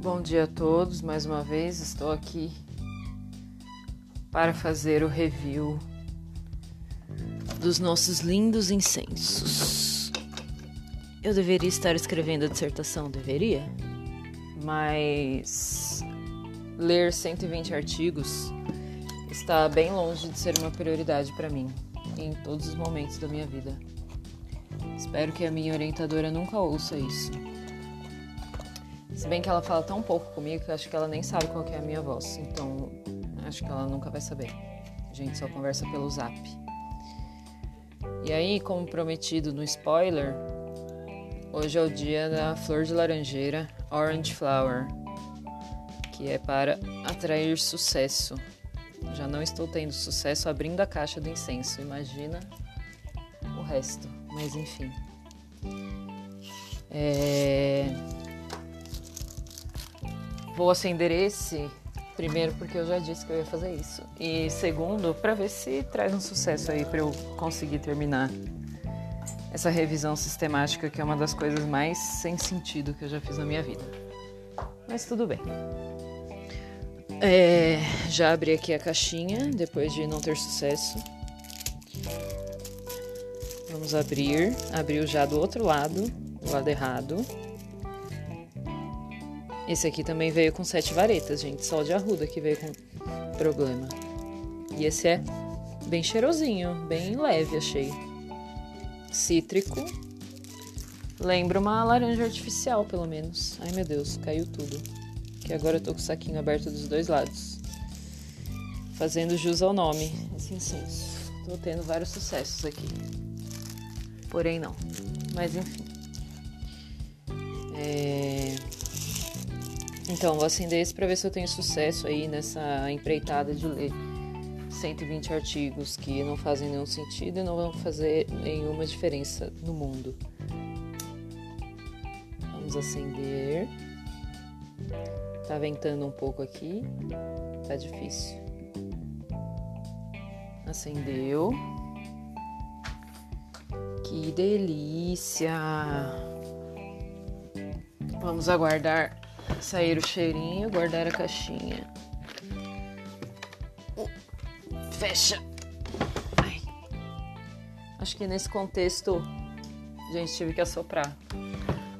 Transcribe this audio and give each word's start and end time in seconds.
Bom 0.00 0.22
dia 0.22 0.44
a 0.44 0.46
todos, 0.46 1.02
mais 1.02 1.26
uma 1.26 1.42
vez 1.42 1.80
estou 1.80 2.12
aqui 2.12 2.52
para 4.30 4.54
fazer 4.54 5.02
o 5.02 5.08
review 5.08 5.76
dos 7.60 7.80
nossos 7.80 8.20
lindos 8.20 8.70
incensos. 8.70 10.12
Eu 11.20 11.34
deveria 11.34 11.68
estar 11.68 11.96
escrevendo 11.96 12.44
a 12.44 12.48
dissertação, 12.48 13.10
deveria, 13.10 13.68
mas 14.62 16.00
ler 16.78 17.12
120 17.12 17.74
artigos 17.74 18.52
está 19.28 19.68
bem 19.68 19.90
longe 19.90 20.28
de 20.28 20.38
ser 20.38 20.56
uma 20.60 20.70
prioridade 20.70 21.32
para 21.32 21.50
mim 21.50 21.66
em 22.16 22.34
todos 22.44 22.68
os 22.68 22.76
momentos 22.76 23.18
da 23.18 23.26
minha 23.26 23.48
vida. 23.48 23.76
Espero 24.96 25.32
que 25.32 25.44
a 25.44 25.50
minha 25.50 25.74
orientadora 25.74 26.30
nunca 26.30 26.56
ouça 26.56 26.96
isso. 26.96 27.32
Se 29.18 29.26
bem 29.26 29.42
que 29.42 29.48
ela 29.48 29.60
fala 29.60 29.82
tão 29.82 30.00
pouco 30.00 30.32
comigo 30.32 30.64
que 30.64 30.70
eu 30.70 30.74
acho 30.76 30.88
que 30.88 30.94
ela 30.94 31.08
nem 31.08 31.24
sabe 31.24 31.48
qual 31.48 31.66
é 31.66 31.76
a 31.76 31.82
minha 31.82 32.00
voz. 32.00 32.36
Então, 32.36 32.88
acho 33.44 33.64
que 33.64 33.68
ela 33.68 33.84
nunca 33.84 34.08
vai 34.10 34.20
saber. 34.20 34.48
A 35.10 35.12
gente 35.12 35.36
só 35.36 35.48
conversa 35.48 35.84
pelo 35.90 36.08
zap. 36.08 36.32
E 38.24 38.32
aí, 38.32 38.60
como 38.60 38.86
prometido 38.86 39.52
no 39.52 39.64
spoiler, 39.64 40.36
hoje 41.52 41.76
é 41.76 41.82
o 41.82 41.90
dia 41.90 42.30
da 42.30 42.54
flor 42.54 42.84
de 42.84 42.94
laranjeira 42.94 43.66
Orange 43.90 44.32
Flower, 44.36 44.86
que 46.12 46.30
é 46.30 46.38
para 46.38 46.78
atrair 47.04 47.58
sucesso. 47.58 48.36
Já 49.14 49.26
não 49.26 49.42
estou 49.42 49.66
tendo 49.66 49.92
sucesso 49.92 50.48
abrindo 50.48 50.78
a 50.78 50.86
caixa 50.86 51.20
do 51.20 51.28
incenso, 51.28 51.80
imagina 51.80 52.38
o 53.58 53.62
resto, 53.62 54.08
mas 54.28 54.54
enfim. 54.54 54.92
É... 56.88 57.92
Vou 60.58 60.72
acender 60.72 61.12
esse 61.12 61.70
primeiro 62.16 62.52
porque 62.54 62.76
eu 62.76 62.84
já 62.84 62.98
disse 62.98 63.24
que 63.24 63.32
eu 63.32 63.38
ia 63.38 63.44
fazer 63.44 63.72
isso. 63.76 64.02
E 64.18 64.50
segundo, 64.50 65.14
para 65.14 65.32
ver 65.32 65.48
se 65.48 65.84
traz 65.84 66.12
um 66.12 66.18
sucesso 66.18 66.72
aí 66.72 66.84
para 66.84 66.98
eu 66.98 67.12
conseguir 67.36 67.78
terminar 67.78 68.28
essa 69.52 69.70
revisão 69.70 70.16
sistemática 70.16 70.90
que 70.90 71.00
é 71.00 71.04
uma 71.04 71.16
das 71.16 71.32
coisas 71.32 71.64
mais 71.64 71.96
sem 71.96 72.36
sentido 72.36 72.92
que 72.92 73.04
eu 73.04 73.08
já 73.08 73.20
fiz 73.20 73.38
na 73.38 73.44
minha 73.44 73.62
vida. 73.62 73.84
Mas 74.88 75.04
tudo 75.04 75.28
bem. 75.28 75.38
É, 77.20 77.78
já 78.08 78.32
abri 78.32 78.50
aqui 78.50 78.74
a 78.74 78.80
caixinha 78.80 79.52
depois 79.54 79.94
de 79.94 80.08
não 80.08 80.20
ter 80.20 80.36
sucesso. 80.36 80.98
Vamos 83.70 83.94
abrir. 83.94 84.56
Abriu 84.72 85.06
já 85.06 85.24
do 85.24 85.38
outro 85.38 85.62
lado, 85.62 86.10
do 86.10 86.50
lado 86.50 86.66
errado. 86.66 87.47
Esse 89.68 89.86
aqui 89.86 90.02
também 90.02 90.30
veio 90.30 90.50
com 90.50 90.64
sete 90.64 90.94
varetas, 90.94 91.42
gente. 91.42 91.64
Só 91.64 91.82
de 91.82 91.92
arruda 91.92 92.26
que 92.26 92.40
veio 92.40 92.56
com 92.56 92.72
problema. 93.36 93.86
E 94.76 94.86
esse 94.86 95.08
é 95.08 95.22
bem 95.86 96.02
cheirosinho, 96.02 96.74
bem 96.86 97.16
leve, 97.16 97.58
achei. 97.58 97.92
Cítrico. 99.12 99.84
Lembra 101.20 101.58
uma 101.58 101.84
laranja 101.84 102.24
artificial, 102.24 102.84
pelo 102.84 103.06
menos. 103.06 103.58
Ai, 103.60 103.72
meu 103.72 103.84
Deus, 103.84 104.18
caiu 104.24 104.46
tudo. 104.46 104.80
Que 105.40 105.52
agora 105.52 105.76
eu 105.76 105.80
tô 105.80 105.92
com 105.92 105.98
o 105.98 106.02
saquinho 106.02 106.38
aberto 106.38 106.70
dos 106.70 106.88
dois 106.88 107.08
lados. 107.08 107.58
Fazendo 108.94 109.36
jus 109.36 109.60
ao 109.60 109.72
nome, 109.72 110.12
esse 110.36 110.54
incenso. 110.54 111.18
Tô 111.44 111.56
tendo 111.58 111.82
vários 111.82 112.08
sucessos 112.08 112.64
aqui. 112.64 112.86
Porém, 114.30 114.58
não. 114.58 114.74
Mas, 115.34 115.56
enfim. 115.56 115.84
É... 117.76 118.56
Então, 120.08 120.36
vou 120.36 120.46
acender 120.46 120.80
esse 120.80 120.94
para 120.94 121.06
ver 121.06 121.16
se 121.16 121.26
eu 121.26 121.30
tenho 121.30 121.46
sucesso 121.46 122.06
aí 122.06 122.26
nessa 122.26 122.90
empreitada 122.90 123.54
de 123.54 123.66
ler 123.66 123.92
120 124.70 125.34
artigos 125.34 125.96
que 125.98 126.22
não 126.24 126.36
fazem 126.36 126.70
nenhum 126.70 126.86
sentido 126.86 127.40
e 127.40 127.42
não 127.42 127.56
vão 127.56 127.72
fazer 127.74 128.26
nenhuma 128.30 128.86
diferença 128.86 129.52
no 129.62 129.74
mundo. 129.74 130.16
Vamos 132.52 132.74
acender. 132.74 133.68
Tá 135.46 135.58
ventando 135.58 136.06
um 136.06 136.10
pouco 136.10 136.42
aqui. 136.42 136.82
Tá 137.66 137.76
difícil. 137.76 138.38
Acendeu. 140.66 141.50
Que 144.04 144.32
delícia! 144.32 145.52
Vamos 148.20 148.48
aguardar 148.48 149.17
sair 149.60 149.98
o 149.98 150.06
cheirinho, 150.06 150.70
guardar 150.70 151.06
a 151.06 151.10
caixinha. 151.10 151.86
Fecha. 154.92 155.40
Ai. 156.36 156.60
Acho 157.98 158.16
que 158.16 158.26
nesse 158.26 158.48
contexto, 158.48 159.22
gente, 160.12 160.34
tive 160.34 160.52
que 160.52 160.60
assoprar 160.60 161.16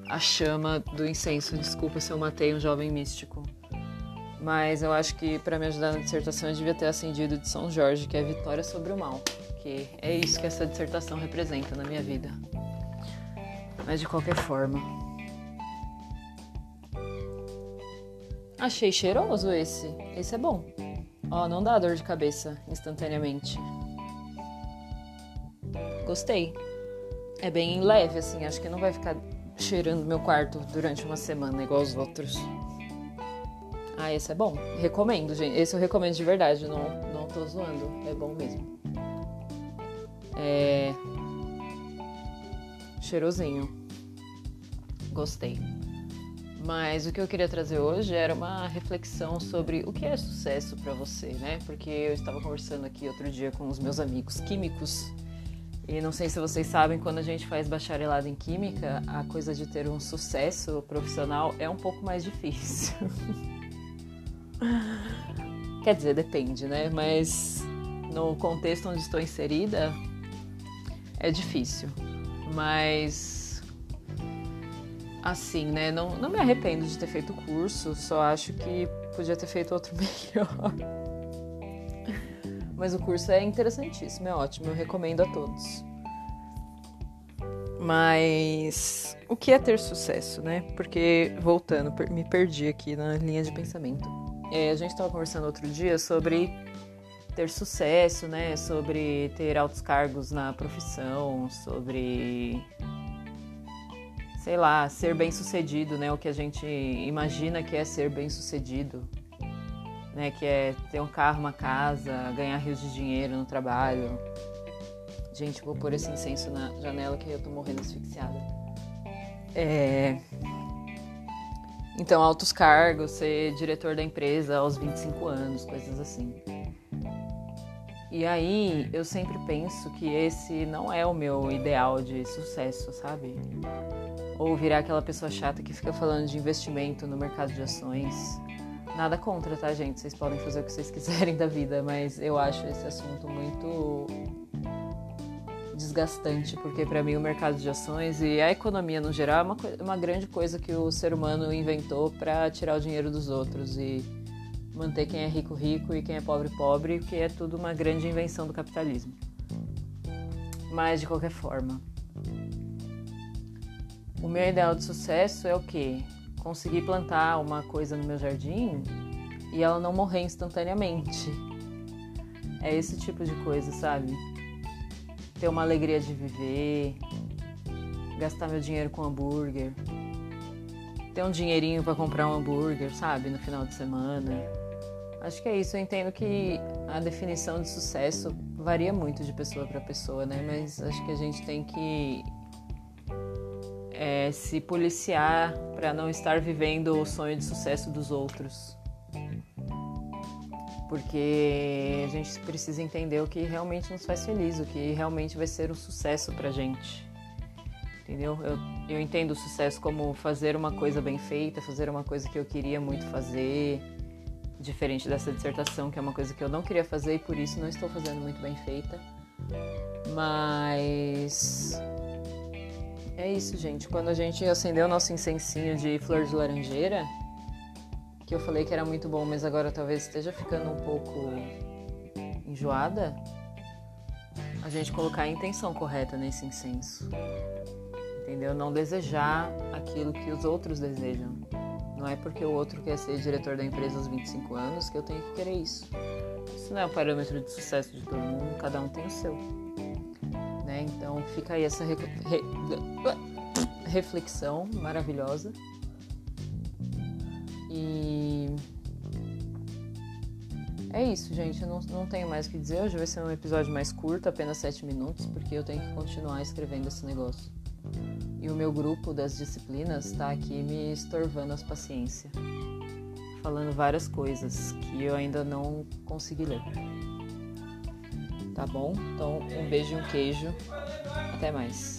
a 0.09 0.19
chama 0.19 0.81
do 0.81 1.07
incenso. 1.07 1.57
Desculpa 1.57 2.01
se 2.01 2.11
eu 2.11 2.19
matei 2.19 2.55
um 2.55 2.61
jovem 2.61 2.91
místico. 2.91 3.43
Mas 4.41 4.83
eu 4.83 4.93
acho 4.93 5.17
que 5.17 5.39
para 5.41 5.59
me 5.59 5.67
ajudar 5.67 5.93
na 5.93 5.99
dissertação 5.99 6.49
eu 6.49 6.55
devia 6.55 6.75
ter 6.75 6.87
acendido 6.87 7.39
de 7.39 7.49
São 7.49 7.71
Jorge, 7.71 8.07
que 8.07 8.17
é 8.17 8.21
a 8.21 8.25
vitória 8.25 8.65
sobre 8.65 8.93
o 8.93 8.97
mal. 8.97 9.21
Que 9.63 9.89
é 10.01 10.17
isso 10.17 10.41
que 10.41 10.47
essa 10.47 10.67
dissertação 10.67 11.19
representa 11.19 11.77
na 11.77 11.85
minha 11.85 12.03
vida. 12.03 12.31
Mas 13.85 14.01
de 14.01 14.07
qualquer 14.07 14.37
forma, 14.37 14.81
Achei 18.59 18.91
cheiroso 18.91 19.53
esse. 19.53 19.87
Esse 20.17 20.35
é 20.35 20.39
bom. 20.39 20.65
Ó, 21.31 21.49
não 21.49 21.63
dá 21.63 21.79
dor 21.79 21.95
de 21.95 22.03
cabeça 22.03 22.61
instantaneamente. 22.69 23.59
Gostei. 26.05 26.53
É 27.41 27.51
bem 27.51 27.81
leve, 27.81 28.19
assim. 28.19 28.45
Acho 28.45 28.61
que 28.61 28.69
não 28.69 28.79
vai 28.79 28.93
ficar 28.93 29.17
cheirando 29.57 30.05
meu 30.05 30.19
quarto 30.19 30.59
durante 30.73 31.05
uma 31.05 31.17
semana 31.17 31.63
igual 31.63 31.83
os 31.83 31.95
outros. 31.95 32.37
Ah, 33.97 34.13
esse 34.13 34.33
é 34.33 34.35
bom. 34.35 34.57
Recomendo, 34.81 35.35
gente. 35.35 35.57
Esse 35.57 35.77
eu 35.77 35.81
recomendo 35.81 36.15
de 36.15 36.25
verdade. 36.25 36.67
Não, 36.67 36.89
não 37.13 37.27
tô 37.27 37.47
zoando. 37.47 38.09
É 38.09 38.15
bom 38.15 38.35
mesmo. 38.35 38.79
É. 40.37 40.93
Cheirosinho. 43.01 43.69
Gostei. 45.13 45.59
Mas 46.65 47.07
o 47.07 47.13
que 47.13 47.21
eu 47.21 47.29
queria 47.29 47.49
trazer 47.49 47.79
hoje 47.79 48.15
era 48.15 48.35
uma 48.35 48.67
reflexão 48.67 49.39
sobre 49.39 49.85
o 49.87 49.93
que 49.93 50.05
é 50.05 50.17
sucesso 50.17 50.77
para 50.77 50.93
você, 50.93 51.29
né? 51.35 51.59
Porque 51.65 51.89
eu 51.89 52.13
estava 52.13 52.41
conversando 52.41 52.85
aqui 52.85 53.07
outro 53.07 53.31
dia 53.31 53.51
com 53.53 53.69
os 53.69 53.79
meus 53.79 54.01
amigos 54.01 54.41
químicos 54.41 55.13
e 55.89 56.03
não 56.03 56.13
sei 56.13 56.29
se 56.29 56.39
vocês 56.39 56.67
sabem, 56.67 56.99
quando 56.99 57.17
a 57.17 57.23
gente 57.23 57.47
faz 57.47 57.67
bacharelado 57.67 58.29
em 58.29 58.35
química, 58.35 59.03
a 59.07 59.25
coisa 59.25 59.55
de 59.55 59.67
ter 59.67 59.89
um 59.89 59.99
sucesso 59.99 60.85
profissional 60.87 61.55
é 61.59 61.67
um 61.67 61.77
pouco 61.77 62.05
mais 62.05 62.23
difícil. 62.23 62.95
Quer 65.83 65.95
dizer, 65.95 66.15
depende, 66.15 66.67
né? 66.67 66.91
Mas 66.91 67.63
no 68.13 68.37
contexto 68.37 68.91
onde 68.91 69.01
estou 69.01 69.19
inserida, 69.19 69.91
é 71.19 71.31
difícil. 71.31 71.89
Mas 72.55 73.38
assim, 75.23 75.67
né? 75.67 75.91
Não, 75.91 76.17
não 76.17 76.29
me 76.29 76.39
arrependo 76.39 76.87
de 76.87 76.99
ter 76.99 77.07
feito 77.07 77.33
o 77.33 77.37
curso, 77.37 77.95
só 77.95 78.23
acho 78.23 78.53
que 78.53 78.89
podia 79.17 79.37
ter 79.37 79.47
feito 79.47 79.73
outro 79.75 79.95
melhor. 79.99 80.75
Mas 82.77 82.95
o 82.95 82.99
curso 82.99 83.33
é 83.33 83.43
interessantíssimo, 83.43 84.29
é 84.29 84.35
ótimo, 84.35 84.69
eu 84.69 84.75
recomendo 84.75 85.23
a 85.23 85.27
todos. 85.33 85.85
Mas 87.81 89.17
o 89.29 89.37
que 89.37 89.53
é 89.53 89.59
ter 89.59 89.79
sucesso, 89.79 90.43
né? 90.43 90.63
Porque, 90.77 91.33
voltando, 91.41 91.93
me 92.11 92.25
perdi 92.25 92.69
aqui 92.69 92.97
na 92.97 93.17
linha 93.17 93.43
de 93.43 93.53
pensamento. 93.53 94.09
É, 94.53 94.71
a 94.71 94.75
gente 94.75 94.91
estava 94.91 95.11
conversando 95.11 95.47
outro 95.47 95.67
dia 95.69 95.99
sobre 95.99 96.51
ter 97.37 97.49
sucesso, 97.49 98.27
né? 98.27 98.57
Sobre 98.57 99.33
ter 99.37 99.57
altos 99.57 99.81
cargos 99.81 100.33
na 100.33 100.53
profissão, 100.53 101.49
sobre 101.51 102.61
sei 104.39 104.57
lá, 104.57 104.89
ser 104.89 105.15
bem 105.15 105.31
sucedido, 105.31 105.99
né? 105.99 106.13
O 106.13 106.17
que 106.17 106.29
a 106.29 106.33
gente 106.33 106.67
imagina 106.67 107.63
que 107.63 107.77
é 107.77 107.85
ser 107.85 108.09
bem 108.09 108.31
sucedido, 108.31 109.09
né? 110.15 110.31
Que 110.31 110.47
é 110.47 110.75
ter 110.91 111.01
um 111.01 111.07
carro, 111.07 111.41
uma 111.41 111.53
casa, 111.53 112.33
ganhar 112.37 112.57
rios 112.59 112.81
de 112.81 112.93
dinheiro 112.93 113.37
no 113.37 113.45
trabalho. 113.45 114.19
Gente, 115.35 115.63
vou 115.63 115.75
pôr 115.75 115.93
esse 115.93 116.11
incenso 116.11 116.51
na 116.51 116.71
janela 116.81 117.17
que 117.17 117.31
eu 117.31 117.41
tô 117.41 117.51
morrendo 117.51 117.81
asfixiada. 117.81 118.39
É... 119.55 120.19
Então, 121.99 122.23
altos 122.23 122.53
cargos, 122.53 123.11
ser 123.13 123.55
diretor 123.57 123.97
da 123.97 124.03
empresa 124.03 124.59
aos 124.59 124.77
25 124.77 125.27
anos, 125.27 125.65
coisas 125.65 125.99
assim. 125.99 126.41
E 128.11 128.25
aí 128.25 128.89
eu 128.93 129.05
sempre 129.05 129.37
penso 129.47 129.91
que 129.95 130.09
esse 130.09 130.65
não 130.65 130.93
é 130.93 131.05
o 131.05 131.13
meu 131.13 131.51
ideal 131.51 132.01
de 132.01 132.25
sucesso, 132.25 132.93
sabe? 132.93 133.37
Ou 134.39 134.57
virar 134.57 134.79
aquela 134.79 135.03
pessoa 135.03 135.31
chata 135.31 135.63
que 135.63 135.73
fica 135.73 135.93
falando 135.93 136.27
de 136.27 136.39
investimento 136.39 137.07
no 137.07 137.17
mercado 137.17 137.53
de 137.53 137.61
ações. 137.61 138.41
Nada 138.97 139.19
contra, 139.19 139.57
tá, 139.57 139.73
gente? 139.75 140.01
Vocês 140.01 140.15
podem 140.15 140.39
fazer 140.39 140.61
o 140.61 140.65
que 140.65 140.73
vocês 140.73 140.91
quiserem 140.93 141.37
da 141.37 141.47
vida, 141.47 141.83
mas 141.83 142.19
eu 142.21 142.39
acho 142.39 142.67
esse 142.67 142.87
assunto 142.87 143.29
muito 143.29 144.07
desgastante, 145.77 146.57
porque 146.57 146.85
para 146.85 147.03
mim 147.03 147.15
o 147.15 147.21
mercado 147.21 147.57
de 147.57 147.71
ações 147.71 148.21
e 148.21 148.41
a 148.41 148.51
economia 148.51 149.01
no 149.01 149.13
geral 149.13 149.41
é 149.41 149.43
uma, 149.43 149.57
uma 149.81 149.97
grande 149.97 150.27
coisa 150.27 150.59
que 150.59 150.73
o 150.73 150.91
ser 150.91 151.15
humano 151.15 151.53
inventou 151.53 152.11
para 152.11 152.51
tirar 152.51 152.77
o 152.77 152.81
dinheiro 152.81 153.11
dos 153.11 153.29
outros 153.29 153.77
e 153.77 154.05
manter 154.75 155.07
quem 155.07 155.21
é 155.21 155.29
rico 155.29 155.55
rico 155.55 155.95
e 155.95 156.03
quem 156.03 156.17
é 156.17 156.21
pobre 156.21 156.49
pobre, 156.51 156.99
que 156.99 157.17
é 157.17 157.29
tudo 157.29 157.57
uma 157.57 157.73
grande 157.73 158.09
invenção 158.09 158.47
do 158.47 158.53
capitalismo. 158.53 159.13
Mas 160.73 161.01
de 161.01 161.07
qualquer 161.07 161.31
forma, 161.31 161.81
o 164.23 164.29
meu 164.29 164.49
ideal 164.49 164.75
de 164.75 164.85
sucesso 164.85 165.47
é 165.47 165.55
o 165.55 165.61
quê? 165.61 166.03
Conseguir 166.41 166.83
plantar 166.83 167.39
uma 167.39 167.63
coisa 167.63 167.97
no 167.97 168.05
meu 168.05 168.19
jardim 168.19 168.83
e 169.53 169.63
ela 169.63 169.79
não 169.79 169.93
morrer 169.93 170.21
instantaneamente. 170.21 171.31
É 172.63 172.75
esse 172.75 172.97
tipo 172.97 173.25
de 173.25 173.35
coisa, 173.45 173.71
sabe? 173.73 174.13
ter 175.39 175.49
uma 175.49 175.63
alegria 175.63 176.01
de 176.01 176.13
viver, 176.13 176.97
gastar 178.19 178.49
meu 178.49 178.61
dinheiro 178.61 178.91
com 178.91 179.05
hambúrguer, 179.05 179.73
ter 181.15 181.23
um 181.23 181.31
dinheirinho 181.31 181.83
para 181.83 181.95
comprar 181.95 182.29
um 182.29 182.35
hambúrguer, 182.35 182.95
sabe, 182.95 183.31
no 183.31 183.39
final 183.39 183.65
de 183.65 183.75
semana. 183.75 184.43
Acho 185.21 185.43
que 185.43 185.49
é 185.49 185.57
isso. 185.57 185.77
Eu 185.77 185.81
entendo 185.81 186.13
que 186.13 186.61
a 186.89 187.01
definição 187.01 187.61
de 187.61 187.69
sucesso 187.69 188.35
varia 188.57 188.93
muito 188.93 189.25
de 189.25 189.33
pessoa 189.33 189.67
para 189.67 189.81
pessoa, 189.81 190.25
né? 190.27 190.43
Mas 190.47 190.81
acho 190.81 191.05
que 191.05 191.13
a 191.13 191.17
gente 191.17 191.45
tem 191.45 191.65
que 191.65 192.23
é, 193.99 194.31
se 194.31 194.61
policiar 194.61 195.53
para 195.75 195.93
não 195.93 196.09
estar 196.09 196.41
vivendo 196.41 197.01
o 197.01 197.05
sonho 197.05 197.37
de 197.37 197.45
sucesso 197.45 197.91
dos 197.91 198.11
outros 198.11 198.79
porque 200.89 202.05
a 202.05 202.09
gente 202.09 202.41
precisa 202.41 202.83
entender 202.83 203.21
o 203.21 203.27
que 203.27 203.41
realmente 203.41 203.93
nos 203.93 204.07
faz 204.07 204.25
feliz, 204.25 204.59
o 204.59 204.65
que 204.65 204.93
realmente 204.93 205.37
vai 205.37 205.47
ser 205.47 205.71
um 205.71 205.75
sucesso 205.75 206.33
pra 206.33 206.51
gente. 206.51 207.07
Entendeu? 208.03 208.39
Eu, 208.43 208.59
eu 208.89 209.01
entendo 209.01 209.33
o 209.33 209.37
sucesso 209.37 209.79
como 209.81 210.15
fazer 210.15 210.57
uma 210.57 210.73
coisa 210.73 211.03
bem 211.03 211.19
feita, 211.19 211.61
fazer 211.61 211.91
uma 211.91 212.03
coisa 212.03 212.27
que 212.29 212.39
eu 212.39 212.45
queria 212.45 212.81
muito 212.81 213.05
fazer, 213.07 213.83
diferente 214.59 215.07
dessa 215.07 215.31
dissertação, 215.31 215.91
que 215.91 215.99
é 215.99 216.03
uma 216.03 216.15
coisa 216.15 216.33
que 216.33 216.43
eu 216.43 216.49
não 216.49 216.63
queria 216.63 216.85
fazer 216.85 217.17
e 217.17 217.19
por 217.19 217.37
isso 217.37 217.61
não 217.61 217.69
estou 217.69 217.91
fazendo 217.91 218.23
muito 218.23 218.41
bem 218.41 218.57
feita. 218.65 218.99
Mas 220.15 221.79
é 223.19 223.33
isso, 223.33 223.57
gente. 223.57 223.89
Quando 223.89 224.09
a 224.09 224.15
gente 224.15 224.45
acendeu 224.45 224.87
o 224.87 224.89
nosso 224.89 225.13
incensinho 225.13 225.77
de 225.77 225.99
flor 225.99 226.25
de 226.25 226.35
laranjeira, 226.35 227.05
que 228.25 228.35
eu 228.35 228.39
falei 228.39 228.65
que 228.65 228.73
era 228.73 228.85
muito 228.85 229.09
bom, 229.09 229.25
mas 229.25 229.45
agora 229.45 229.73
talvez 229.73 230.07
esteja 230.07 230.33
ficando 230.33 230.71
um 230.71 230.77
pouco 230.77 231.33
enjoada, 232.47 233.15
a 234.63 234.71
gente 234.71 234.93
colocar 234.93 235.23
a 235.23 235.29
intenção 235.29 235.75
correta 235.75 236.17
nesse 236.17 236.47
incenso. 236.47 237.09
Entendeu? 238.23 238.55
Não 238.55 238.73
desejar 238.73 239.51
aquilo 239.73 240.13
que 240.13 240.31
os 240.31 240.45
outros 240.45 240.79
desejam. 240.79 241.35
Não 241.97 242.07
é 242.07 242.15
porque 242.15 242.45
o 242.45 242.53
outro 242.53 242.81
quer 242.83 242.97
ser 242.97 243.19
diretor 243.19 243.57
da 243.57 243.65
empresa 243.65 243.97
aos 243.97 244.07
25 244.07 244.55
anos 244.55 244.89
que 244.89 244.97
eu 244.97 245.03
tenho 245.03 245.21
que 245.23 245.33
querer 245.33 245.55
isso. 245.55 245.89
Isso 246.55 246.73
não 246.73 246.83
é 246.83 246.87
o 246.87 246.91
parâmetro 246.91 247.41
de 247.41 247.51
sucesso 247.51 247.91
de 247.91 248.03
todo 248.03 248.21
mundo, 248.21 248.57
cada 248.59 248.81
um 248.81 248.89
tem 248.89 249.05
o 249.05 249.11
seu. 249.11 249.68
Né? 250.79 250.87
Então 250.97 251.23
fica 251.35 251.55
aí 251.55 251.65
essa 251.65 251.85
re... 251.85 251.95
Re... 251.95 252.43
reflexão 253.87 254.69
maravilhosa. 254.75 255.53
E 257.71 258.47
é 260.91 261.03
isso, 261.05 261.35
gente. 261.35 261.61
Eu 261.63 261.69
não, 261.69 261.81
não 261.81 262.07
tenho 262.07 262.29
mais 262.29 262.47
o 262.47 262.51
que 262.51 262.59
dizer. 262.59 262.83
Hoje 262.83 262.97
vai 262.97 263.07
ser 263.07 263.23
um 263.23 263.31
episódio 263.31 263.73
mais 263.73 263.93
curto, 263.93 264.29
apenas 264.29 264.59
7 264.59 264.85
minutos, 264.85 265.27
porque 265.27 265.55
eu 265.55 265.65
tenho 265.65 265.81
que 265.81 265.93
continuar 265.95 266.41
escrevendo 266.41 266.89
esse 266.89 267.05
negócio. 267.05 267.53
E 268.41 268.49
o 268.51 268.55
meu 268.55 268.73
grupo 268.73 269.13
das 269.13 269.37
disciplinas 269.37 270.07
está 270.07 270.31
aqui 270.31 270.63
me 270.63 270.93
estorvando 270.93 271.53
as 271.53 271.63
paciência, 271.63 272.31
falando 273.43 273.73
várias 273.75 274.07
coisas 274.07 274.73
que 274.73 275.03
eu 275.03 275.15
ainda 275.15 275.43
não 275.45 275.85
consegui 276.05 276.45
ler. 276.45 276.63
Tá 278.59 278.67
bom? 278.67 278.93
Então, 279.15 279.39
um 279.39 279.69
beijo 279.69 279.93
e 279.93 279.97
um 279.97 280.03
queijo. 280.03 280.53
Até 281.33 281.53
mais. 281.53 281.98